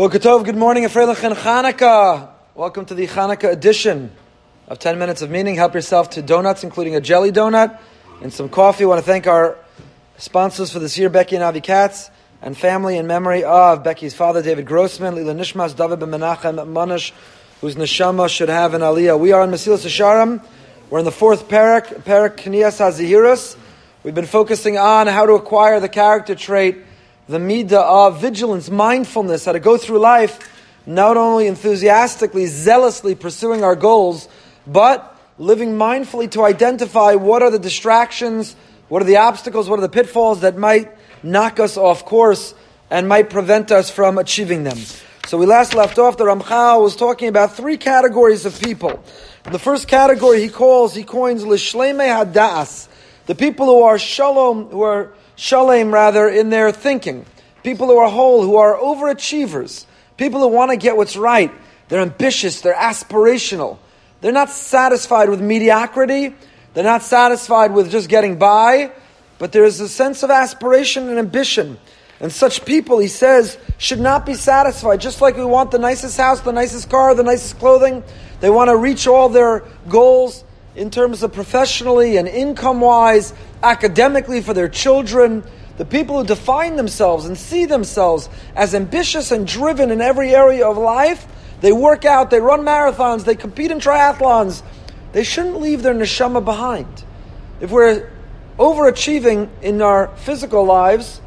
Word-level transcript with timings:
Boker 0.00 0.18
Tov, 0.18 0.46
good 0.46 0.56
morning, 0.56 0.84
Freilich 0.84 1.22
and 1.24 1.36
Chanukah. 1.36 2.30
Welcome 2.54 2.86
to 2.86 2.94
the 2.94 3.06
Chanukah 3.06 3.52
edition 3.52 4.10
of 4.66 4.78
10 4.78 4.98
Minutes 4.98 5.20
of 5.20 5.28
Meaning. 5.28 5.56
Help 5.56 5.74
yourself 5.74 6.08
to 6.12 6.22
donuts, 6.22 6.64
including 6.64 6.96
a 6.96 7.02
jelly 7.02 7.30
donut 7.30 7.78
and 8.22 8.32
some 8.32 8.48
coffee. 8.48 8.84
I 8.84 8.86
want 8.86 9.00
to 9.00 9.04
thank 9.04 9.26
our 9.26 9.58
sponsors 10.16 10.72
for 10.72 10.78
this 10.78 10.96
year, 10.96 11.10
Becky 11.10 11.36
and 11.36 11.44
Avi 11.44 11.60
Katz, 11.60 12.08
and 12.40 12.56
family 12.56 12.96
in 12.96 13.06
memory 13.06 13.44
of 13.44 13.84
Becky's 13.84 14.14
father, 14.14 14.42
David 14.42 14.64
Grossman, 14.64 15.16
Lila 15.16 15.34
Nishmas, 15.34 15.76
David 15.76 16.00
Ben 16.00 16.08
Menachem 16.08 16.54
Manish, 16.72 17.12
whose 17.60 17.74
neshama 17.74 18.30
should 18.30 18.48
have 18.48 18.72
an 18.72 18.80
aliyah. 18.80 19.20
We 19.20 19.32
are 19.32 19.44
in 19.44 19.50
Mesilas 19.50 19.84
Yesharim. 19.84 20.42
We're 20.88 21.00
in 21.00 21.04
the 21.04 21.12
fourth 21.12 21.46
parak, 21.46 22.04
parak 22.04 22.36
Knias 22.36 22.80
HaZehirus. 22.80 23.54
We've 24.02 24.14
been 24.14 24.24
focusing 24.24 24.78
on 24.78 25.08
how 25.08 25.26
to 25.26 25.34
acquire 25.34 25.78
the 25.78 25.90
character 25.90 26.34
trait, 26.34 26.78
the 27.30 27.38
midah 27.38 28.08
of 28.08 28.20
vigilance, 28.20 28.68
mindfulness, 28.68 29.44
how 29.44 29.52
to 29.52 29.60
go 29.60 29.76
through 29.76 30.00
life, 30.00 30.50
not 30.84 31.16
only 31.16 31.46
enthusiastically, 31.46 32.46
zealously 32.46 33.14
pursuing 33.14 33.62
our 33.62 33.76
goals, 33.76 34.28
but 34.66 35.16
living 35.38 35.78
mindfully 35.78 36.28
to 36.28 36.42
identify 36.42 37.14
what 37.14 37.40
are 37.40 37.52
the 37.52 37.58
distractions, 37.58 38.56
what 38.88 39.00
are 39.00 39.04
the 39.04 39.18
obstacles, 39.18 39.68
what 39.68 39.78
are 39.78 39.82
the 39.82 39.88
pitfalls 39.88 40.40
that 40.40 40.58
might 40.58 40.90
knock 41.22 41.60
us 41.60 41.76
off 41.76 42.04
course 42.04 42.52
and 42.90 43.08
might 43.08 43.30
prevent 43.30 43.70
us 43.70 43.90
from 43.90 44.18
achieving 44.18 44.64
them. 44.64 44.78
So 45.28 45.38
we 45.38 45.46
last 45.46 45.72
left 45.72 46.00
off, 46.00 46.16
the 46.16 46.24
Ramchal 46.24 46.82
was 46.82 46.96
talking 46.96 47.28
about 47.28 47.54
three 47.56 47.76
categories 47.76 48.44
of 48.44 48.60
people. 48.60 49.04
The 49.44 49.60
first 49.60 49.86
category 49.86 50.40
he 50.40 50.48
calls, 50.48 50.96
he 50.96 51.04
coins, 51.04 51.44
Lishleme 51.44 52.24
Hadas, 52.24 52.88
the 53.26 53.36
people 53.36 53.66
who 53.66 53.82
are 53.82 54.00
shalom, 54.00 54.66
who 54.70 54.82
are 54.82 55.12
shalom 55.40 55.92
rather, 55.92 56.28
in 56.28 56.50
their 56.50 56.70
thinking. 56.70 57.24
People 57.62 57.86
who 57.86 57.96
are 57.96 58.10
whole, 58.10 58.42
who 58.42 58.56
are 58.56 58.76
overachievers. 58.76 59.86
People 60.18 60.40
who 60.40 60.48
want 60.48 60.70
to 60.70 60.76
get 60.76 60.96
what's 60.96 61.16
right. 61.16 61.50
They're 61.88 62.02
ambitious, 62.02 62.60
they're 62.60 62.74
aspirational. 62.74 63.78
They're 64.20 64.32
not 64.32 64.50
satisfied 64.50 65.30
with 65.30 65.40
mediocrity. 65.40 66.34
They're 66.74 66.84
not 66.84 67.02
satisfied 67.02 67.72
with 67.72 67.90
just 67.90 68.08
getting 68.08 68.38
by, 68.38 68.92
but 69.38 69.50
there 69.50 69.64
is 69.64 69.80
a 69.80 69.88
sense 69.88 70.22
of 70.22 70.30
aspiration 70.30 71.08
and 71.08 71.18
ambition. 71.18 71.78
And 72.20 72.30
such 72.30 72.66
people, 72.66 72.98
he 72.98 73.08
says, 73.08 73.56
should 73.78 73.98
not 73.98 74.26
be 74.26 74.34
satisfied. 74.34 75.00
Just 75.00 75.22
like 75.22 75.36
we 75.36 75.44
want 75.44 75.70
the 75.70 75.78
nicest 75.78 76.18
house, 76.18 76.42
the 76.42 76.52
nicest 76.52 76.90
car, 76.90 77.14
the 77.14 77.22
nicest 77.22 77.58
clothing, 77.58 78.04
they 78.40 78.50
want 78.50 78.68
to 78.68 78.76
reach 78.76 79.06
all 79.06 79.30
their 79.30 79.64
goals 79.88 80.44
in 80.74 80.90
terms 80.90 81.22
of 81.22 81.32
professionally 81.32 82.16
and 82.16 82.28
income 82.28 82.80
wise, 82.80 83.32
academically 83.62 84.40
for 84.40 84.54
their 84.54 84.68
children. 84.68 85.42
The 85.78 85.84
people 85.84 86.18
who 86.18 86.26
define 86.26 86.76
themselves 86.76 87.24
and 87.24 87.36
see 87.36 87.64
themselves 87.64 88.28
as 88.54 88.74
ambitious 88.74 89.32
and 89.32 89.46
driven 89.46 89.90
in 89.90 90.00
every 90.00 90.34
area 90.34 90.66
of 90.66 90.76
life, 90.76 91.26
they 91.60 91.72
work 91.72 92.04
out, 92.04 92.30
they 92.30 92.40
run 92.40 92.60
marathons, 92.60 93.24
they 93.24 93.34
compete 93.34 93.70
in 93.70 93.78
triathlons. 93.78 94.62
They 95.12 95.24
shouldn't 95.24 95.60
leave 95.60 95.82
their 95.82 95.94
neshama 95.94 96.44
behind. 96.44 97.04
If 97.60 97.70
we're 97.70 98.10
overachieving 98.58 99.48
in 99.60 99.82
our 99.82 100.08
physical 100.18 100.64
lives, 100.64 101.20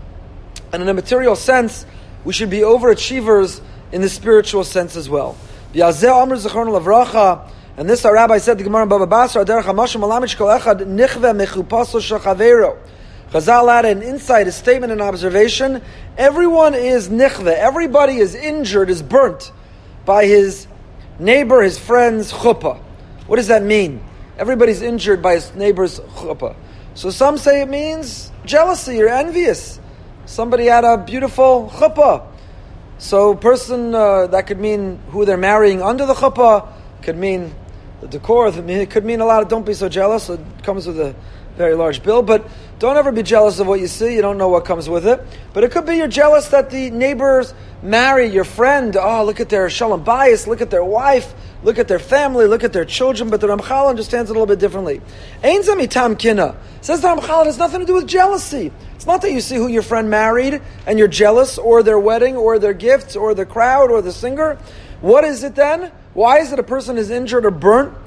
and 0.72 0.82
in 0.82 0.90
a 0.90 0.94
material 0.94 1.36
sense, 1.36 1.86
we 2.24 2.34
should 2.34 2.50
be 2.50 2.60
overachievers 2.60 3.62
in 3.92 4.02
the 4.02 4.10
spiritual 4.10 4.64
sense 4.64 4.96
as 4.96 5.10
well. 5.10 5.38
And 7.76 7.90
this 7.90 8.06
our 8.06 8.14
rabbi 8.14 8.38
said 8.38 8.60
the 8.60 8.64
Gemara 8.64 8.86
Baba 8.86 9.08
Basra, 9.08 9.44
Derech 9.44 9.64
HaMashim 9.64 10.02
Alamich 10.02 10.38
Kol 10.38 10.48
Echad 10.48 10.82
Nichve 10.82 11.36
Mechupaso 11.36 12.00
Shachavero. 12.00 12.78
Chazal 13.32 13.68
had 13.68 13.86
an 13.86 14.04
insight, 14.04 14.48
a 14.48 14.52
statement, 14.52 14.94
an 14.94 15.02
observation. 15.02 15.82
Everyone 16.16 16.76
is 16.76 17.10
nichve. 17.10 17.52
Everybody 17.52 18.18
is 18.18 18.36
injured, 18.36 18.92
is 18.92 19.02
burnt 19.02 19.52
by 20.06 20.28
his 20.28 20.68
neighbor, 21.18 21.64
his 21.64 21.80
friend's 21.80 22.32
chuppah. 22.32 22.78
What 23.26 23.38
does 23.38 23.48
that 23.48 23.64
mean? 23.64 24.04
Everybody's 24.38 24.84
injured 24.84 25.24
by 25.24 25.34
his 25.34 25.56
neighbor's 25.56 26.00
chuppah. 26.00 26.56
So 26.94 27.10
some 27.10 27.40
say 27.40 27.64
it 27.64 27.70
means 27.70 28.32
jealousy, 28.46 28.98
you're 28.98 29.10
envious. 29.10 29.80
Somebody 30.28 30.66
had 30.66 30.84
a 30.84 30.98
beautiful 30.98 31.72
chuppah. 31.74 32.28
So, 33.00 33.34
person 33.34 33.96
uh, 33.96 34.28
that 34.28 34.46
could 34.46 34.60
mean 34.60 35.00
who 35.10 35.26
they're 35.26 35.38
marrying 35.38 35.82
under 35.82 36.06
the 36.06 36.14
chuppah, 36.14 36.68
could 37.02 37.18
mean 37.18 37.54
the 38.04 38.20
decor, 38.20 38.48
it 38.48 38.90
could 38.90 39.06
mean 39.06 39.22
a 39.22 39.26
lot 39.26 39.42
of 39.42 39.50
don't 39.50 39.66
be 39.66 39.74
so 39.74 39.90
jealous. 39.90 40.30
It 40.30 40.40
comes 40.64 40.86
with 40.88 41.00
a 41.00 41.16
very 41.56 41.76
large 41.76 42.04
bill, 42.04 42.22
but 42.22 42.48
don't 42.80 42.98
ever 42.98 43.12
be 43.12 43.24
jealous 43.24 43.60
of 43.60 43.68
what 43.68 43.80
you 43.80 43.88
see. 43.88 44.16
You 44.16 44.22
don't 44.22 44.38
know 44.38 44.50
what 44.50 44.66
comes 44.66 44.90
with 44.90 45.08
it. 45.08 45.22
But 45.54 45.64
it 45.64 45.72
could 45.72 45.86
be 45.86 45.98
you're 45.98 46.08
jealous 46.08 46.50
that 46.50 46.70
the 46.70 46.90
neighbors 46.90 47.54
marry 47.82 48.28
your 48.28 48.44
friend. 48.44 48.96
Oh, 48.98 49.24
look 49.24 49.40
at 49.40 49.50
their 49.50 49.70
shalom 49.70 50.04
bayis, 50.04 50.48
look 50.48 50.62
at 50.62 50.70
their 50.70 50.84
wife, 50.84 51.34
look 51.64 51.78
at 51.78 51.88
their 51.88 52.00
family, 52.00 52.46
look 52.48 52.64
at 52.64 52.74
their 52.74 52.86
children. 52.86 53.30
But 53.30 53.40
the 53.40 53.48
Ramchal 53.48 53.88
understands 53.88 54.30
it 54.30 54.36
a 54.36 54.40
little 54.40 54.48
bit 54.48 54.60
differently. 54.60 55.02
Ein 55.44 55.62
zamitam 55.62 56.18
kina. 56.18 56.58
Says 56.82 57.02
the 57.02 57.08
Ramchal, 57.08 57.44
it 57.44 57.46
has 57.46 57.58
nothing 57.58 57.80
to 57.80 57.86
do 57.86 57.94
with 57.94 58.08
jealousy. 58.08 58.72
It's 58.96 59.06
not 59.06 59.22
that 59.22 59.32
you 59.32 59.40
see 59.40 59.56
who 59.56 59.68
your 59.68 59.84
friend 59.84 60.10
married 60.10 60.62
and 60.86 61.00
you're 61.00 61.08
jealous, 61.08 61.58
or 61.58 61.84
their 61.84 62.00
wedding, 62.00 62.36
or 62.36 62.60
their 62.60 62.74
gifts, 62.74 63.16
or 63.16 63.34
the 63.34 63.46
crowd, 63.46 63.92
or 63.92 64.02
the 64.02 64.12
singer. 64.12 64.58
What 65.02 65.24
is 65.24 65.44
it 65.44 65.56
then? 65.56 65.92
Why 66.14 66.40
is 66.40 66.52
it 66.52 66.60
a 66.60 66.64
person 66.64 66.98
is 66.98 67.10
injured 67.10 67.46
or 67.46 67.52
burnt? 67.52 67.98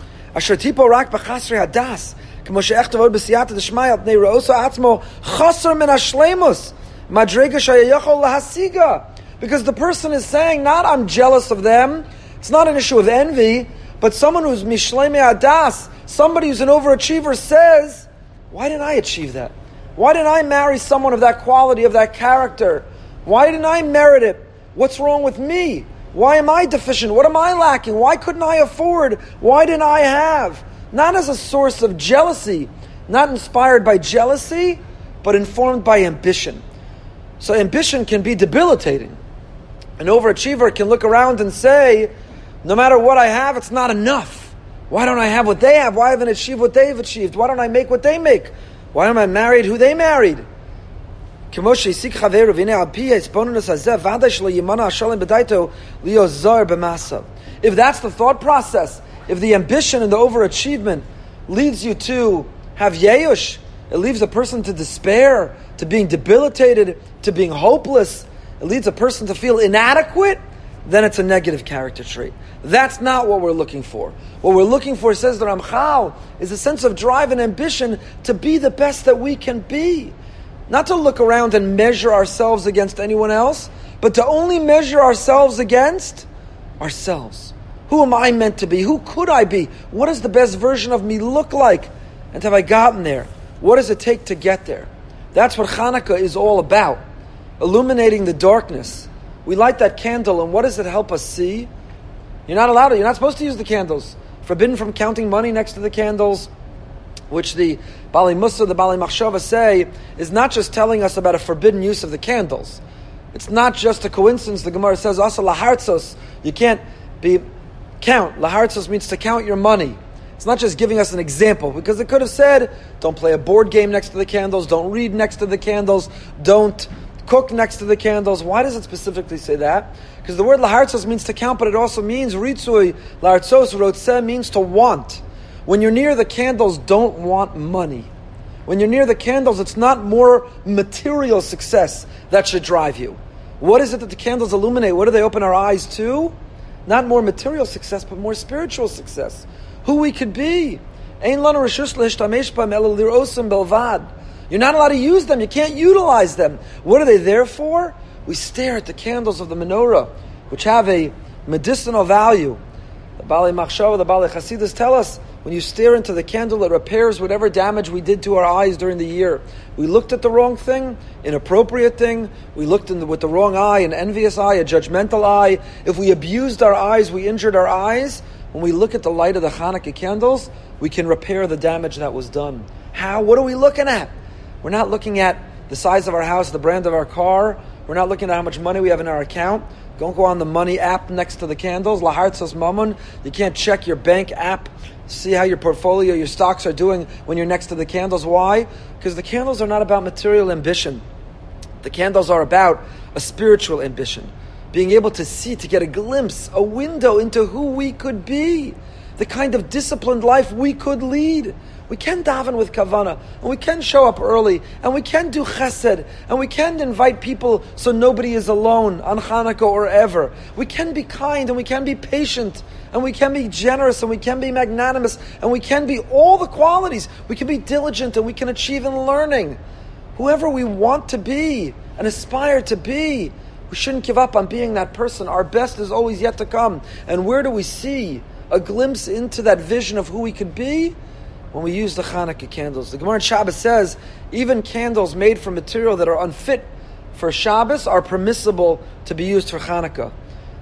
Because 9.40 9.64
the 9.64 9.72
person 9.72 10.12
is 10.12 10.24
saying, 10.24 10.62
not 10.62 10.86
I'm 10.86 11.06
jealous 11.06 11.50
of 11.50 11.62
them. 11.62 12.04
It's 12.36 12.50
not 12.50 12.68
an 12.68 12.76
issue 12.76 12.98
of 12.98 13.08
envy. 13.08 13.68
But 13.98 14.14
someone 14.14 14.44
who's 14.44 14.62
mishleme 14.62 15.16
adas, 15.16 15.88
somebody 16.06 16.48
who's 16.48 16.60
an 16.60 16.68
overachiever 16.68 17.36
says, 17.36 18.06
why 18.50 18.68
didn't 18.68 18.82
I 18.82 18.92
achieve 18.92 19.32
that? 19.32 19.52
Why 19.96 20.12
didn't 20.12 20.28
I 20.28 20.42
marry 20.42 20.78
someone 20.78 21.14
of 21.14 21.20
that 21.20 21.40
quality, 21.40 21.84
of 21.84 21.94
that 21.94 22.12
character? 22.12 22.84
Why 23.24 23.46
didn't 23.46 23.64
I 23.64 23.82
merit 23.82 24.22
it? 24.22 24.36
What's 24.74 25.00
wrong 25.00 25.22
with 25.22 25.38
me? 25.38 25.86
Why 26.16 26.36
am 26.36 26.50
I 26.50 26.66
deficient? 26.66 27.12
What 27.12 27.26
am 27.26 27.36
I 27.36 27.52
lacking? 27.52 27.94
Why 27.94 28.16
couldn't 28.16 28.42
I 28.42 28.56
afford? 28.56 29.20
Why 29.40 29.66
didn't 29.66 29.82
I 29.82 30.00
have? 30.00 30.64
not 30.92 31.16
as 31.16 31.28
a 31.28 31.36
source 31.36 31.82
of 31.82 31.96
jealousy, 31.96 32.68
not 33.08 33.28
inspired 33.28 33.84
by 33.84 33.98
jealousy, 33.98 34.78
but 35.22 35.34
informed 35.34 35.84
by 35.84 36.02
ambition. 36.04 36.62
So 37.38 37.54
ambition 37.54 38.04
can 38.04 38.22
be 38.22 38.34
debilitating. 38.34 39.16
An 39.98 40.06
overachiever 40.06 40.74
can 40.74 40.88
look 40.88 41.04
around 41.04 41.40
and 41.40 41.52
say, 41.52 42.10
no 42.64 42.74
matter 42.74 42.98
what 42.98 43.18
I 43.18 43.26
have, 43.26 43.56
it's 43.56 43.70
not 43.70 43.90
enough. 43.90 44.54
Why 44.88 45.04
don't 45.04 45.18
I 45.18 45.26
have 45.26 45.46
what 45.46 45.60
they 45.60 45.76
have? 45.76 45.96
Why 45.96 46.10
haven't 46.10 46.28
I 46.28 46.32
achieved 46.32 46.60
what 46.60 46.72
they've 46.72 46.98
achieved? 46.98 47.34
Why 47.34 47.46
don't 47.46 47.60
I 47.60 47.68
make 47.68 47.90
what 47.90 48.02
they 48.02 48.18
make? 48.18 48.48
Why 48.92 49.08
am 49.08 49.18
I 49.18 49.26
married 49.26 49.64
who 49.64 49.78
they 49.78 49.94
married? 49.94 50.44
If 57.62 57.74
that's 57.74 58.00
the 58.00 58.10
thought 58.10 58.40
process, 58.40 59.00
if 59.28 59.40
the 59.40 59.54
ambition 59.54 60.02
and 60.02 60.12
the 60.12 60.16
overachievement 60.16 61.02
leads 61.48 61.84
you 61.84 61.94
to 61.94 62.46
have 62.74 62.94
yeyush, 62.94 63.58
it 63.90 63.96
leaves 63.98 64.20
a 64.22 64.26
person 64.26 64.62
to 64.64 64.72
despair, 64.72 65.56
to 65.78 65.86
being 65.86 66.08
debilitated, 66.08 67.00
to 67.22 67.32
being 67.32 67.50
hopeless, 67.50 68.26
it 68.60 68.66
leads 68.66 68.86
a 68.86 68.92
person 68.92 69.26
to 69.28 69.34
feel 69.34 69.58
inadequate, 69.58 70.38
then 70.86 71.04
it's 71.04 71.18
a 71.18 71.22
negative 71.22 71.64
character 71.64 72.04
trait. 72.04 72.32
That's 72.62 73.00
not 73.00 73.28
what 73.28 73.40
we're 73.40 73.52
looking 73.52 73.82
for. 73.82 74.12
What 74.40 74.54
we're 74.54 74.64
looking 74.64 74.96
for, 74.96 75.14
says 75.14 75.38
the 75.38 75.46
Ramchal, 75.46 76.14
is 76.40 76.52
a 76.52 76.58
sense 76.58 76.84
of 76.84 76.94
drive 76.94 77.32
and 77.32 77.40
ambition 77.40 77.98
to 78.24 78.34
be 78.34 78.58
the 78.58 78.70
best 78.70 79.04
that 79.06 79.18
we 79.18 79.36
can 79.36 79.60
be. 79.60 80.12
Not 80.68 80.88
to 80.88 80.96
look 80.96 81.20
around 81.20 81.54
and 81.54 81.76
measure 81.76 82.12
ourselves 82.12 82.66
against 82.66 82.98
anyone 82.98 83.30
else, 83.30 83.70
but 84.00 84.14
to 84.14 84.26
only 84.26 84.58
measure 84.58 85.00
ourselves 85.00 85.58
against 85.58 86.26
ourselves. 86.80 87.52
Who 87.88 88.02
am 88.02 88.12
I 88.12 88.32
meant 88.32 88.58
to 88.58 88.66
be? 88.66 88.80
Who 88.80 88.98
could 88.98 89.28
I 89.28 89.44
be? 89.44 89.66
What 89.90 90.06
does 90.06 90.22
the 90.22 90.28
best 90.28 90.58
version 90.58 90.92
of 90.92 91.04
me 91.04 91.18
look 91.18 91.52
like? 91.52 91.88
And 92.32 92.42
have 92.42 92.52
I 92.52 92.62
gotten 92.62 93.04
there? 93.04 93.26
What 93.60 93.76
does 93.76 93.90
it 93.90 94.00
take 94.00 94.26
to 94.26 94.34
get 94.34 94.66
there? 94.66 94.88
That's 95.32 95.56
what 95.56 95.68
Hanukkah 95.68 96.18
is 96.18 96.34
all 96.36 96.58
about. 96.58 96.98
Illuminating 97.60 98.24
the 98.24 98.32
darkness. 98.32 99.08
We 99.44 99.54
light 99.54 99.78
that 99.78 99.96
candle, 99.96 100.42
and 100.42 100.52
what 100.52 100.62
does 100.62 100.78
it 100.78 100.86
help 100.86 101.12
us 101.12 101.24
see? 101.24 101.68
You're 102.46 102.56
not 102.56 102.68
allowed 102.68 102.90
to, 102.90 102.96
you're 102.96 103.06
not 103.06 103.14
supposed 103.14 103.38
to 103.38 103.44
use 103.44 103.56
the 103.56 103.64
candles. 103.64 104.16
Forbidden 104.42 104.76
from 104.76 104.92
counting 104.92 105.30
money 105.30 105.52
next 105.52 105.72
to 105.72 105.80
the 105.80 105.90
candles, 105.90 106.48
which 107.28 107.54
the 107.54 107.76
Baalei 108.12 108.36
Mussar, 108.36 108.66
the 108.66 108.74
Baalei 108.74 108.98
Machshava 108.98 109.40
say, 109.40 109.88
is 110.18 110.30
not 110.30 110.50
just 110.50 110.72
telling 110.72 111.02
us 111.02 111.16
about 111.16 111.34
a 111.34 111.38
forbidden 111.38 111.82
use 111.82 112.04
of 112.04 112.10
the 112.10 112.18
candles. 112.18 112.80
It's 113.34 113.50
not 113.50 113.74
just 113.74 114.04
a 114.04 114.10
coincidence. 114.10 114.62
The 114.62 114.70
Gemara 114.70 114.96
says, 114.96 115.18
also 115.18 115.42
lahartzos, 115.42 116.16
you 116.42 116.52
can't 116.52 116.80
be 117.20 117.40
count. 118.00 118.36
Lahartzos 118.38 118.88
means 118.88 119.08
to 119.08 119.16
count 119.16 119.44
your 119.44 119.56
money. 119.56 119.96
It's 120.36 120.46
not 120.46 120.58
just 120.58 120.78
giving 120.78 120.98
us 120.98 121.12
an 121.12 121.18
example, 121.18 121.70
because 121.72 121.98
it 121.98 122.08
could 122.08 122.20
have 122.20 122.30
said, 122.30 122.70
don't 123.00 123.16
play 123.16 123.32
a 123.32 123.38
board 123.38 123.70
game 123.70 123.90
next 123.90 124.10
to 124.10 124.18
the 124.18 124.26
candles, 124.26 124.66
don't 124.66 124.90
read 124.90 125.14
next 125.14 125.36
to 125.36 125.46
the 125.46 125.56
candles, 125.56 126.10
don't 126.42 126.86
cook 127.26 127.50
next 127.52 127.78
to 127.78 127.84
the 127.84 127.96
candles. 127.96 128.42
Why 128.42 128.62
does 128.62 128.76
it 128.76 128.84
specifically 128.84 129.38
say 129.38 129.56
that? 129.56 129.96
Because 130.18 130.36
the 130.36 130.44
word 130.44 130.60
lahartzos 130.60 131.06
means 131.06 131.24
to 131.24 131.32
count, 131.32 131.58
but 131.58 131.68
it 131.68 131.74
also 131.74 132.02
means 132.02 132.34
ritzui. 132.34 132.94
Lahartzos 133.20 133.74
rotzeh 133.74 134.24
means 134.24 134.50
to 134.50 134.60
want. 134.60 135.22
When 135.66 135.82
you're 135.82 135.90
near 135.90 136.14
the 136.14 136.24
candles, 136.24 136.78
don't 136.78 137.18
want 137.18 137.56
money. 137.56 138.04
When 138.66 138.80
you're 138.80 138.88
near 138.88 139.04
the 139.04 139.14
candles, 139.14 139.60
it's 139.60 139.76
not 139.76 140.02
more 140.02 140.48
material 140.64 141.42
success 141.42 142.06
that 142.30 142.48
should 142.48 142.62
drive 142.62 142.98
you. 142.98 143.18
What 143.60 143.80
is 143.80 143.92
it 143.92 144.00
that 144.00 144.10
the 144.10 144.16
candles 144.16 144.52
illuminate? 144.52 144.94
What 144.94 145.04
do 145.06 145.10
they 145.10 145.22
open 145.22 145.42
our 145.42 145.54
eyes 145.54 145.86
to? 145.96 146.32
Not 146.86 147.06
more 147.06 147.20
material 147.20 147.66
success, 147.66 148.04
but 148.04 148.18
more 148.18 148.34
spiritual 148.34 148.88
success. 148.88 149.46
Who 149.86 149.96
we 149.96 150.12
could 150.12 150.32
be. 150.32 150.80
You're 151.22 151.38
not 151.40 151.54
allowed 154.74 154.88
to 154.88 154.96
use 154.96 155.26
them. 155.26 155.40
You 155.40 155.48
can't 155.48 155.74
utilize 155.74 156.36
them. 156.36 156.58
What 156.84 157.00
are 157.02 157.04
they 157.04 157.16
there 157.16 157.46
for? 157.46 157.94
We 158.26 158.34
stare 158.34 158.76
at 158.76 158.86
the 158.86 158.92
candles 158.92 159.40
of 159.40 159.48
the 159.48 159.56
menorah, 159.56 160.08
which 160.50 160.64
have 160.64 160.88
a 160.88 161.12
medicinal 161.46 162.04
value. 162.04 162.56
The 163.18 163.24
Baalei 163.24 163.52
Machshava, 163.54 163.98
the 163.98 164.06
Baalei 164.06 164.28
Chasidus 164.28 164.74
tell 164.74 164.94
us 164.94 165.18
when 165.46 165.52
you 165.52 165.60
stare 165.60 165.94
into 165.94 166.12
the 166.12 166.24
candle, 166.24 166.64
it 166.64 166.72
repairs 166.72 167.20
whatever 167.20 167.48
damage 167.48 167.88
we 167.88 168.00
did 168.00 168.24
to 168.24 168.34
our 168.34 168.44
eyes 168.44 168.76
during 168.76 168.98
the 168.98 169.06
year. 169.06 169.40
We 169.76 169.86
looked 169.86 170.12
at 170.12 170.20
the 170.20 170.28
wrong 170.28 170.56
thing, 170.56 170.98
inappropriate 171.22 171.96
thing. 171.96 172.30
We 172.56 172.66
looked 172.66 172.88
the, 172.88 173.06
with 173.06 173.20
the 173.20 173.28
wrong 173.28 173.56
eye, 173.56 173.78
an 173.78 173.92
envious 173.92 174.38
eye, 174.38 174.54
a 174.54 174.64
judgmental 174.64 175.22
eye. 175.22 175.64
If 175.84 175.98
we 175.98 176.10
abused 176.10 176.64
our 176.64 176.74
eyes, 176.74 177.12
we 177.12 177.28
injured 177.28 177.54
our 177.54 177.68
eyes. 177.68 178.24
When 178.50 178.64
we 178.64 178.72
look 178.72 178.96
at 178.96 179.04
the 179.04 179.10
light 179.12 179.36
of 179.36 179.42
the 179.42 179.48
Hanukkah 179.48 179.94
candles, 179.94 180.50
we 180.80 180.90
can 180.90 181.06
repair 181.06 181.46
the 181.46 181.56
damage 181.56 181.98
that 181.98 182.12
was 182.12 182.28
done. 182.28 182.64
How? 182.92 183.22
What 183.22 183.38
are 183.38 183.44
we 183.44 183.54
looking 183.54 183.86
at? 183.86 184.10
We're 184.64 184.70
not 184.70 184.90
looking 184.90 185.20
at 185.20 185.40
the 185.68 185.76
size 185.76 186.08
of 186.08 186.14
our 186.14 186.24
house, 186.24 186.50
the 186.50 186.58
brand 186.58 186.86
of 186.86 186.92
our 186.92 187.06
car. 187.06 187.56
We're 187.86 187.94
not 187.94 188.08
looking 188.08 188.30
at 188.30 188.34
how 188.34 188.42
much 188.42 188.58
money 188.58 188.80
we 188.80 188.88
have 188.88 189.00
in 189.00 189.08
our 189.08 189.20
account. 189.20 189.64
Don't 189.98 190.16
go 190.16 190.24
on 190.24 190.38
the 190.38 190.44
money 190.44 190.78
app 190.78 191.08
next 191.08 191.36
to 191.36 191.46
the 191.46 191.54
candles. 191.54 192.02
Lahartzos 192.02 192.54
mammon. 192.54 192.96
You 193.24 193.30
can't 193.30 193.54
check 193.54 193.86
your 193.86 193.96
bank 193.96 194.32
app, 194.32 194.68
see 195.06 195.32
how 195.32 195.44
your 195.44 195.56
portfolio, 195.56 196.14
your 196.14 196.26
stocks 196.26 196.66
are 196.66 196.72
doing 196.72 197.06
when 197.24 197.38
you're 197.38 197.46
next 197.46 197.66
to 197.66 197.74
the 197.74 197.86
candles. 197.86 198.26
Why? 198.26 198.66
Because 198.98 199.14
the 199.14 199.22
candles 199.22 199.62
are 199.62 199.66
not 199.66 199.82
about 199.82 200.02
material 200.02 200.50
ambition. 200.50 201.00
The 201.82 201.90
candles 201.90 202.30
are 202.30 202.42
about 202.42 202.82
a 203.14 203.20
spiritual 203.20 203.80
ambition. 203.80 204.30
Being 204.76 204.90
able 204.90 205.10
to 205.12 205.24
see, 205.24 205.56
to 205.56 205.68
get 205.68 205.80
a 205.80 205.86
glimpse, 205.86 206.50
a 206.52 206.62
window 206.62 207.16
into 207.16 207.46
who 207.46 207.68
we 207.68 207.92
could 207.92 208.26
be, 208.26 208.74
the 209.16 209.24
kind 209.24 209.54
of 209.54 209.70
disciplined 209.70 210.22
life 210.22 210.52
we 210.52 210.74
could 210.74 211.02
lead. 211.02 211.54
We 211.88 211.96
can 211.96 212.22
daven 212.22 212.58
with 212.58 212.72
kavana, 212.72 213.18
and 213.40 213.48
we 213.48 213.56
can 213.56 213.80
show 213.80 214.06
up 214.06 214.20
early, 214.20 214.60
and 214.82 214.92
we 214.92 215.00
can 215.00 215.30
do 215.30 215.44
chesed, 215.44 216.04
and 216.28 216.38
we 216.38 216.46
can 216.46 216.78
invite 216.80 217.22
people 217.22 217.64
so 217.76 217.90
nobody 217.90 218.34
is 218.34 218.48
alone 218.48 219.00
on 219.00 219.18
Hanukkah 219.18 219.62
or 219.62 219.88
ever. 219.88 220.30
We 220.56 220.66
can 220.66 220.92
be 220.92 221.04
kind, 221.04 221.48
and 221.48 221.56
we 221.56 221.64
can 221.64 221.86
be 221.86 221.94
patient, 221.94 222.62
and 222.92 223.02
we 223.02 223.12
can 223.12 223.32
be 223.32 223.48
generous, 223.48 224.02
and 224.02 224.10
we 224.10 224.18
can 224.18 224.40
be 224.40 224.50
magnanimous, 224.50 225.18
and 225.40 225.50
we 225.50 225.60
can 225.60 225.86
be 225.86 226.00
all 226.00 226.36
the 226.36 226.48
qualities. 226.48 227.08
We 227.28 227.36
can 227.36 227.46
be 227.46 227.56
diligent, 227.56 228.18
and 228.18 228.26
we 228.26 228.34
can 228.34 228.50
achieve 228.50 228.84
in 228.84 228.94
learning. 228.94 229.56
Whoever 230.18 230.50
we 230.50 230.64
want 230.64 231.08
to 231.10 231.18
be 231.18 231.72
and 231.96 232.06
aspire 232.06 232.60
to 232.60 232.76
be, 232.76 233.32
we 233.70 233.76
shouldn't 233.76 234.04
give 234.04 234.18
up 234.18 234.36
on 234.36 234.46
being 234.46 234.74
that 234.74 234.92
person. 234.92 235.28
Our 235.28 235.44
best 235.44 235.78
is 235.78 235.90
always 235.90 236.20
yet 236.20 236.38
to 236.38 236.46
come. 236.46 236.82
And 237.06 237.26
where 237.26 237.42
do 237.42 237.50
we 237.50 237.62
see 237.62 238.22
a 238.50 238.60
glimpse 238.60 239.08
into 239.08 239.42
that 239.42 239.58
vision 239.58 239.98
of 239.98 240.08
who 240.08 240.20
we 240.20 240.32
could 240.32 240.54
be? 240.54 240.94
when 241.56 241.64
we 241.64 241.72
use 241.72 241.94
the 241.94 242.02
Hanukkah 242.02 242.50
candles. 242.50 242.90
The 242.90 242.98
Gemara 242.98 243.14
in 243.14 243.20
Shabbos 243.22 243.56
says 243.56 243.96
even 244.30 244.60
candles 244.60 245.16
made 245.16 245.38
from 245.38 245.54
material 245.54 245.96
that 245.96 246.06
are 246.06 246.22
unfit 246.22 246.62
for 247.14 247.32
Shabbos 247.32 247.86
are 247.86 248.02
permissible 248.02 248.78
to 249.06 249.14
be 249.14 249.24
used 249.24 249.48
for 249.48 249.58
Hanukkah. 249.58 250.12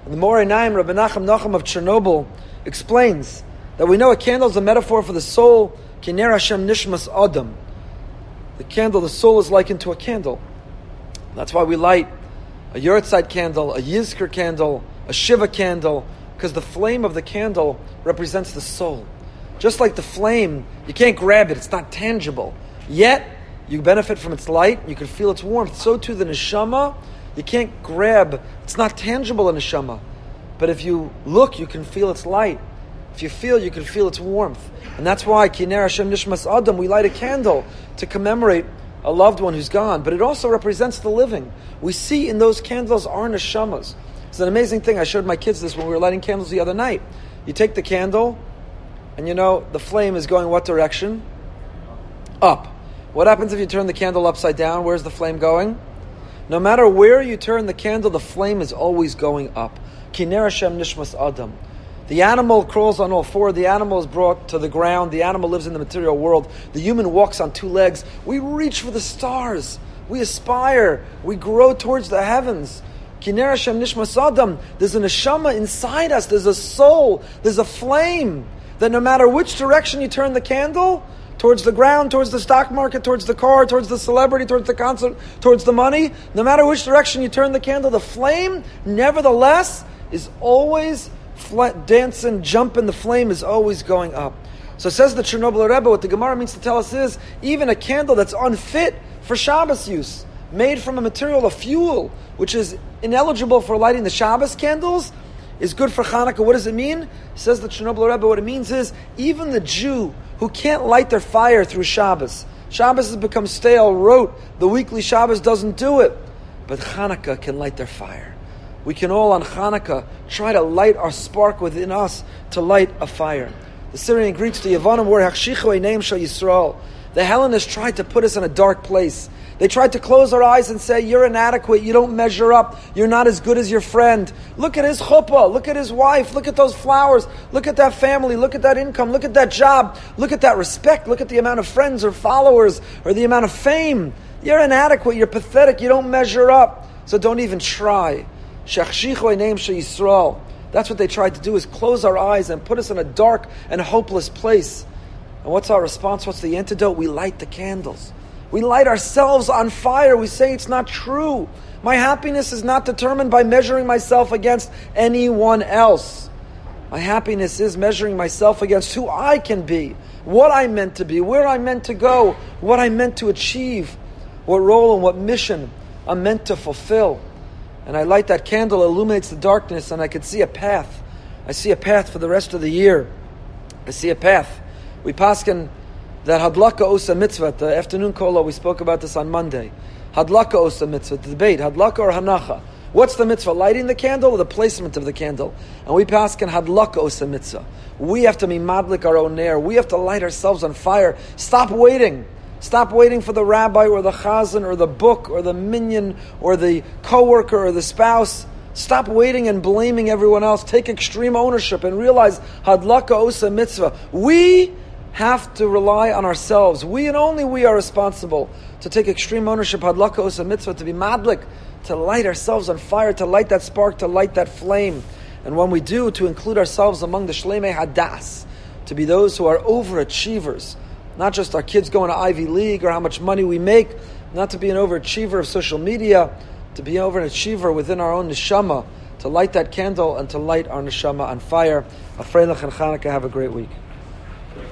And 0.05 0.13
the 0.13 0.17
Meor 0.17 0.45
Einayim, 0.45 0.73
Rabbi 0.73 0.93
Nachum 0.93 1.25
Nachum 1.25 1.53
of 1.53 1.65
Chernobyl, 1.65 2.25
explains 2.63 3.43
that 3.77 3.87
we 3.87 3.97
know 3.97 4.11
a 4.11 4.15
candle 4.15 4.47
is 4.49 4.55
a 4.55 4.61
metaphor 4.61 5.03
for 5.03 5.11
the 5.11 5.19
soul, 5.19 5.77
Kiner 6.01 6.31
Hashem 6.31 6.65
Nishmas 6.65 7.09
Adam. 7.11 7.57
The 8.57 8.63
candle, 8.63 9.01
the 9.01 9.09
soul 9.09 9.39
is 9.39 9.51
likened 9.51 9.81
to 9.81 9.91
a 9.91 9.97
candle. 9.97 10.39
That's 11.35 11.53
why 11.53 11.63
we 11.63 11.75
light 11.75 12.07
a 12.75 12.77
Yurtzeit 12.77 13.29
candle, 13.29 13.73
a 13.73 13.81
Yizkor 13.81 14.29
candle, 14.29 14.83
a 15.07 15.13
Shiva 15.13 15.47
candle, 15.47 16.05
because 16.35 16.51
the 16.51 16.61
flame 16.61 17.05
of 17.05 17.13
the 17.13 17.21
candle 17.21 17.79
represents 18.03 18.51
the 18.51 18.59
soul. 18.59 19.05
Just 19.59 19.79
like 19.79 19.95
the 19.95 20.01
flame, 20.01 20.65
you 20.85 20.93
can't 20.93 21.15
grab 21.15 21.49
it, 21.51 21.55
it's 21.55 21.71
not 21.71 21.89
tangible. 21.89 22.53
Yet, 22.89 23.25
you 23.69 23.81
benefit 23.81 24.19
from 24.19 24.33
its 24.33 24.49
light, 24.49 24.89
you 24.89 24.95
can 24.95 25.07
feel 25.07 25.31
its 25.31 25.41
warmth. 25.41 25.77
So 25.77 25.97
too 25.97 26.15
the 26.15 26.25
neshama, 26.25 26.95
you 27.37 27.43
can't 27.43 27.81
grab, 27.81 28.41
it's 28.65 28.77
not 28.77 28.97
tangible 28.97 29.47
in 29.47 29.55
neshama. 29.55 30.01
But 30.57 30.69
if 30.69 30.83
you 30.83 31.11
look, 31.25 31.57
you 31.57 31.67
can 31.67 31.85
feel 31.85 32.11
its 32.11 32.25
light. 32.25 32.59
If 33.13 33.23
you 33.23 33.29
feel, 33.29 33.57
you 33.57 33.71
can 33.71 33.85
feel 33.85 34.09
its 34.09 34.19
warmth. 34.19 34.69
And 34.97 35.07
that's 35.07 35.25
why, 35.25 35.47
Kiner 35.47 35.83
Hashem 35.83 36.11
Nishmas 36.11 36.45
Adam, 36.45 36.75
we 36.75 36.89
light 36.89 37.05
a 37.05 37.09
candle 37.09 37.63
to 37.95 38.05
commemorate 38.05 38.65
a 39.05 39.11
loved 39.11 39.39
one 39.39 39.53
who's 39.53 39.69
gone. 39.69 40.01
But 40.01 40.13
it 40.13 40.21
also 40.21 40.49
represents 40.49 40.99
the 40.99 41.09
living. 41.09 41.53
We 41.79 41.93
see 41.93 42.27
in 42.27 42.39
those 42.39 42.59
candles 42.59 43.05
our 43.05 43.29
neshamas. 43.29 43.93
It's 44.29 44.39
an 44.39 44.47
amazing 44.47 44.81
thing. 44.81 44.99
I 44.99 45.03
showed 45.05 45.25
my 45.25 45.37
kids 45.37 45.61
this 45.61 45.77
when 45.77 45.85
we 45.85 45.93
were 45.93 45.99
lighting 45.99 46.21
candles 46.21 46.49
the 46.49 46.59
other 46.59 46.73
night. 46.73 47.01
You 47.45 47.53
take 47.53 47.75
the 47.75 47.83
candle, 47.83 48.37
and 49.15 49.27
you 49.27 49.35
know 49.35 49.65
the 49.71 49.79
flame 49.79 50.15
is 50.15 50.25
going 50.25 50.49
what 50.49 50.65
direction? 50.65 51.21
Up. 52.41 52.65
What 53.13 53.27
happens 53.27 53.53
if 53.53 53.59
you 53.59 53.67
turn 53.67 53.85
the 53.85 53.93
candle 53.93 54.27
upside 54.27 54.57
down? 54.57 54.83
Where's 54.83 55.03
the 55.03 55.11
flame 55.11 55.37
going? 55.37 55.79
No 56.49 56.59
matter 56.59 56.87
where 56.87 57.21
you 57.21 57.37
turn 57.37 57.67
the 57.67 57.73
candle, 57.73 58.09
the 58.09 58.19
flame 58.19 58.59
is 58.59 58.73
always 58.73 59.15
going 59.15 59.55
up. 59.55 59.79
Kiner 60.13 60.43
Hashem 60.43 60.77
Nishmas 60.77 61.15
Adam. 61.15 61.53
The 62.07 62.21
animal 62.21 62.63
crawls 62.63 62.99
on 62.99 63.11
all 63.11 63.23
four. 63.23 63.51
The 63.51 63.67
animal 63.67 63.99
is 63.99 64.05
brought 64.05 64.49
to 64.49 64.59
the 64.59 64.69
ground. 64.69 65.11
The 65.11 65.23
animal 65.23 65.49
lives 65.49 65.65
in 65.65 65.73
the 65.73 65.79
material 65.79 66.17
world. 66.17 66.51
The 66.73 66.79
human 66.79 67.11
walks 67.11 67.39
on 67.39 67.51
two 67.51 67.67
legs. 67.67 68.05
We 68.25 68.39
reach 68.39 68.81
for 68.81 68.91
the 68.91 69.01
stars. 69.01 69.79
We 70.07 70.21
aspire. 70.21 71.03
We 71.23 71.35
grow 71.35 71.73
towards 71.73 72.09
the 72.09 72.23
heavens. 72.23 72.83
Kiner 73.21 73.49
Hashem 73.49 73.79
Nishmas 73.79 74.21
Adam. 74.21 74.59
There's 74.77 74.93
a 74.93 74.99
neshama 74.99 75.55
inside 75.55 76.11
us. 76.11 76.27
There's 76.27 76.45
a 76.45 76.53
soul. 76.53 77.23
There's 77.41 77.57
a 77.57 77.65
flame 77.65 78.45
that 78.77 78.91
no 78.91 78.99
matter 78.99 79.27
which 79.27 79.57
direction 79.57 80.01
you 80.01 80.07
turn 80.07 80.33
the 80.33 80.41
candle, 80.41 81.03
towards 81.37 81.63
the 81.63 81.71
ground, 81.71 82.11
towards 82.11 82.31
the 82.31 82.39
stock 82.39 82.71
market, 82.71 83.03
towards 83.03 83.25
the 83.25 83.33
car, 83.33 83.65
towards 83.65 83.87
the 83.87 83.99
celebrity, 83.99 84.45
towards 84.45 84.67
the 84.67 84.73
concert, 84.73 85.17
towards 85.41 85.63
the 85.63 85.73
money, 85.73 86.13
no 86.33 86.43
matter 86.43 86.65
which 86.65 86.83
direction 86.83 87.21
you 87.21 87.29
turn 87.29 87.51
the 87.51 87.59
candle, 87.59 87.91
the 87.91 87.99
flame, 87.99 88.63
nevertheless, 88.85 89.83
is 90.11 90.29
always 90.39 91.09
flat, 91.45 91.87
dancing, 91.87 92.43
jumping, 92.43 92.85
the 92.85 92.93
flame 92.93 93.31
is 93.31 93.43
always 93.43 93.83
going 93.83 94.13
up. 94.13 94.33
So 94.77 94.89
says 94.89 95.15
the 95.15 95.21
Chernobyl 95.21 95.69
Rebbe, 95.69 95.89
what 95.89 96.01
the 96.01 96.07
Gemara 96.07 96.35
means 96.35 96.53
to 96.53 96.59
tell 96.59 96.77
us 96.77 96.93
is, 96.93 97.17
even 97.41 97.69
a 97.69 97.75
candle 97.75 98.15
that's 98.15 98.33
unfit 98.33 98.95
for 99.21 99.35
Shabbos 99.35 99.87
use, 99.87 100.25
made 100.51 100.79
from 100.79 100.97
a 100.97 101.01
material, 101.01 101.45
of 101.45 101.53
fuel, 101.53 102.11
which 102.37 102.55
is 102.55 102.77
ineligible 103.01 103.61
for 103.61 103.77
lighting 103.77 104.03
the 104.03 104.09
Shabbos 104.09 104.55
candles, 104.55 105.11
is 105.59 105.73
good 105.73 105.91
for 105.91 106.03
Hanukkah. 106.03 106.45
What 106.45 106.53
does 106.53 106.67
it 106.67 106.73
mean? 106.73 107.07
Says 107.35 107.61
the 107.61 107.69
Chernobyl 107.69 108.11
Rebbe, 108.11 108.27
what 108.27 108.39
it 108.39 108.43
means 108.43 108.71
is 108.71 108.91
even 109.17 109.51
the 109.51 109.61
Jew 109.61 110.13
who 110.39 110.49
can't 110.49 110.85
light 110.85 111.09
their 111.09 111.21
fire 111.21 111.63
through 111.63 111.83
Shabbos, 111.83 112.45
Shabbos 112.69 113.07
has 113.07 113.15
become 113.15 113.47
stale, 113.47 113.93
rote, 113.93 114.37
the 114.59 114.67
weekly 114.67 115.01
Shabbos 115.01 115.39
doesn't 115.39 115.77
do 115.77 116.01
it. 116.01 116.11
But 116.67 116.79
Hanukkah 116.79 117.41
can 117.41 117.57
light 117.57 117.77
their 117.77 117.87
fire. 117.87 118.34
We 118.85 118.93
can 118.93 119.11
all 119.11 119.31
on 119.31 119.41
Hanukkah 119.41 120.05
try 120.29 120.53
to 120.53 120.61
light 120.61 120.95
our 120.95 121.11
spark 121.11 121.59
within 121.59 121.91
us 121.91 122.23
to 122.51 122.61
light 122.61 122.91
a 123.01 123.07
fire. 123.07 123.51
The 123.91 123.97
Syrian 123.97 124.35
Greeks, 124.35 124.59
the 124.59 124.75
Yavanim 124.75 125.07
were 125.07 125.21
Hakshichu 125.21 125.81
name 125.81 126.01
Shal 126.01 126.19
Yisrael. 126.19 126.77
The 127.15 127.23
Hellenists 127.23 127.71
tried 127.71 127.95
to 127.97 128.03
put 128.03 128.23
us 128.23 128.35
in 128.35 128.43
a 128.43 128.49
dark 128.49 128.83
place. 128.83 129.29
They 129.57 129.69
tried 129.69 129.93
to 129.93 129.99
close 129.99 130.33
our 130.33 130.43
eyes 130.43 130.69
and 130.69 130.81
say, 130.81 130.99
You're 130.99 131.25
inadequate, 131.25 131.81
you 131.81 131.93
don't 131.93 132.15
measure 132.15 132.51
up, 132.51 132.79
you're 132.93 133.07
not 133.07 133.25
as 133.25 133.39
good 133.39 133.57
as 133.57 133.71
your 133.71 133.79
friend. 133.79 134.31
Look 134.57 134.77
at 134.77 134.83
his 134.83 134.99
chuppah, 135.01 135.51
look 135.51 135.69
at 135.69 135.77
his 135.77 135.93
wife, 135.93 136.33
look 136.33 136.47
at 136.47 136.57
those 136.57 136.75
flowers, 136.75 137.25
look 137.53 137.65
at 137.65 137.77
that 137.77 137.93
family, 137.93 138.35
look 138.35 138.53
at 138.53 138.63
that 138.63 138.77
income, 138.77 139.13
look 139.13 139.23
at 139.23 139.33
that 139.35 139.49
job, 139.49 139.97
look 140.17 140.33
at 140.33 140.41
that 140.41 140.57
respect, 140.57 141.07
look 141.07 141.21
at 141.21 141.29
the 141.29 141.37
amount 141.37 141.59
of 141.59 141.67
friends 141.67 142.03
or 142.03 142.11
followers 142.11 142.81
or 143.05 143.13
the 143.13 143.23
amount 143.23 143.45
of 143.45 143.51
fame. 143.51 144.13
You're 144.43 144.59
inadequate, 144.59 145.15
you're 145.15 145.25
pathetic, 145.25 145.79
you 145.79 145.87
don't 145.87 146.11
measure 146.11 146.51
up, 146.51 146.89
so 147.05 147.17
don't 147.17 147.39
even 147.39 147.59
try. 147.59 148.25
That's 150.71 150.89
what 150.89 150.97
they 150.97 151.07
tried 151.07 151.35
to 151.35 151.41
do 151.41 151.55
is 151.55 151.65
close 151.65 152.03
our 152.03 152.17
eyes 152.17 152.49
and 152.49 152.63
put 152.63 152.79
us 152.79 152.91
in 152.91 152.97
a 152.97 153.03
dark 153.03 153.47
and 153.69 153.79
hopeless 153.79 154.29
place. 154.29 154.85
And 155.43 155.51
what's 155.51 155.69
our 155.69 155.81
response? 155.81 156.25
What's 156.25 156.41
the 156.41 156.57
antidote? 156.57 156.97
We 156.97 157.07
light 157.07 157.39
the 157.39 157.45
candles. 157.45 158.11
We 158.51 158.61
light 158.61 158.87
ourselves 158.87 159.49
on 159.49 159.69
fire. 159.69 160.17
We 160.17 160.27
say 160.27 160.53
it's 160.53 160.67
not 160.67 160.87
true. 160.87 161.47
My 161.83 161.95
happiness 161.95 162.51
is 162.51 162.63
not 162.63 162.85
determined 162.85 163.29
by 163.31 163.43
measuring 163.43 163.85
myself 163.85 164.31
against 164.31 164.71
anyone 164.95 165.61
else. 165.61 166.29
My 166.89 166.99
happiness 166.99 167.59
is 167.59 167.77
measuring 167.77 168.17
myself 168.17 168.61
against 168.61 168.93
who 168.93 169.09
I 169.09 169.39
can 169.39 169.63
be, 169.65 169.95
what 170.23 170.51
I'm 170.51 170.73
meant 170.75 170.95
to 170.95 171.05
be, 171.05 171.21
where 171.21 171.47
I'm 171.47 171.63
meant 171.63 171.85
to 171.85 171.93
go, 171.93 172.33
what 172.61 172.79
I'm 172.79 172.97
meant 172.97 173.17
to 173.17 173.29
achieve, 173.29 173.97
what 174.45 174.59
role 174.59 174.93
and 174.93 175.03
what 175.03 175.15
mission 175.15 175.71
I'm 176.07 176.23
meant 176.23 176.47
to 176.47 176.55
fulfill. 176.55 177.19
And 177.85 177.95
I 177.95 178.03
light 178.03 178.27
that 178.27 178.45
candle, 178.45 178.83
illuminates 178.83 179.29
the 179.29 179.35
darkness, 179.35 179.91
and 179.91 180.01
I 180.01 180.07
can 180.07 180.23
see 180.23 180.41
a 180.41 180.47
path. 180.47 181.03
I 181.47 181.51
see 181.51 181.71
a 181.71 181.75
path 181.75 182.11
for 182.11 182.19
the 182.19 182.29
rest 182.29 182.53
of 182.53 182.61
the 182.61 182.69
year. 182.69 183.07
I 183.85 183.91
see 183.91 184.09
a 184.09 184.15
path. 184.15 184.59
We 185.03 185.13
paskin 185.13 185.69
that 186.25 186.41
hadlaka 186.41 186.81
osa 186.81 187.13
mitzvah, 187.13 187.53
the 187.57 187.75
afternoon 187.77 188.13
kola, 188.13 188.41
we 188.41 188.51
spoke 188.51 188.81
about 188.81 189.01
this 189.01 189.15
on 189.15 189.29
Monday. 189.29 189.71
Hadlaka 190.13 190.55
osa 190.55 190.87
mitzvah, 190.87 191.17
the 191.17 191.29
debate, 191.29 191.59
hadlaka 191.59 191.99
or 191.99 192.11
hanacha. 192.11 192.61
What's 192.93 193.15
the 193.15 193.25
mitzvah? 193.25 193.51
Lighting 193.51 193.87
the 193.87 193.93
candle 193.93 194.31
or 194.31 194.37
the 194.37 194.45
placement 194.45 194.97
of 194.97 195.05
the 195.05 195.13
candle? 195.13 195.53
And 195.85 195.93
we 195.93 196.05
paskin 196.05 196.49
hadlaka 196.49 196.97
osa 196.97 197.27
mitzvah. 197.27 197.65
We 197.99 198.23
have 198.23 198.39
to 198.39 198.47
be 198.47 198.57
madlik 198.57 199.05
our 199.05 199.17
own 199.17 199.37
air. 199.37 199.59
We 199.59 199.75
have 199.75 199.89
to 199.89 199.97
light 199.97 200.23
ourselves 200.23 200.63
on 200.63 200.73
fire. 200.73 201.17
Stop 201.35 201.69
waiting. 201.69 202.25
Stop 202.59 202.91
waiting 202.91 203.21
for 203.21 203.33
the 203.33 203.45
rabbi 203.45 203.87
or 203.87 204.01
the 204.01 204.11
chazan 204.11 204.65
or 204.65 204.75
the 204.75 204.87
book 204.87 205.29
or 205.29 205.41
the 205.41 205.53
minyan 205.53 206.15
or 206.41 206.57
the 206.57 206.83
coworker 207.03 207.65
or 207.65 207.71
the 207.71 207.81
spouse. 207.81 208.45
Stop 208.73 209.07
waiting 209.07 209.47
and 209.47 209.61
blaming 209.61 210.09
everyone 210.09 210.43
else. 210.43 210.63
Take 210.63 210.89
extreme 210.89 211.35
ownership 211.35 211.83
and 211.83 211.97
realize 211.97 212.39
hadlaka 212.63 213.11
osa 213.11 213.49
mitzvah. 213.49 213.97
We 214.11 214.73
have 215.13 215.53
to 215.53 215.67
rely 215.67 216.11
on 216.11 216.25
ourselves. 216.25 216.83
We 216.83 217.07
and 217.07 217.15
only 217.15 217.45
we 217.45 217.65
are 217.65 217.73
responsible 217.73 218.49
to 218.81 218.89
take 218.89 219.07
extreme 219.07 219.47
ownership, 219.47 219.79
hadlaka 219.79 220.19
osa 220.19 220.43
mitzvah, 220.43 220.73
to 220.73 220.83
be 220.83 220.91
madlik, 220.91 221.45
to 221.85 221.95
light 221.95 222.25
ourselves 222.25 222.67
on 222.67 222.77
fire, 222.77 223.13
to 223.13 223.25
light 223.25 223.49
that 223.49 223.61
spark, 223.61 223.99
to 223.99 224.07
light 224.07 224.33
that 224.35 224.49
flame. 224.49 225.03
And 225.45 225.55
when 225.55 225.71
we 225.71 225.79
do, 225.79 226.11
to 226.11 226.27
include 226.27 226.57
ourselves 226.57 227.01
among 227.01 227.27
the 227.27 227.33
shlemei 227.33 227.73
hadas, 227.73 228.45
to 228.87 228.95
be 228.95 229.05
those 229.05 229.37
who 229.37 229.45
are 229.45 229.59
overachievers. 229.59 230.75
Not 231.17 231.33
just 231.33 231.55
our 231.55 231.63
kids 231.63 231.89
going 231.89 232.09
to 232.09 232.17
Ivy 232.17 232.47
League 232.47 232.83
or 232.83 232.91
how 232.91 232.99
much 232.99 233.21
money 233.21 233.43
we 233.43 233.59
make, 233.59 233.89
not 234.33 234.49
to 234.51 234.57
be 234.57 234.69
an 234.69 234.77
overachiever 234.77 235.39
of 235.39 235.47
social 235.47 235.77
media, 235.77 236.35
to 236.75 236.81
be 236.81 236.97
an 236.97 237.03
overachiever 237.03 237.73
within 237.73 238.01
our 238.01 238.11
own 238.11 238.29
neshama, 238.29 238.85
to 239.19 239.29
light 239.29 239.53
that 239.53 239.71
candle 239.71 240.17
and 240.17 240.29
to 240.31 240.37
light 240.37 240.67
our 240.67 240.81
neshama 240.81 241.27
on 241.27 241.39
fire. 241.39 241.85
Afreilach 242.17 242.63
and 242.63 242.71
Chanukah, 242.71 243.11
have 243.11 243.23
a 243.23 243.29
great 243.29 243.51
week. 243.51 243.69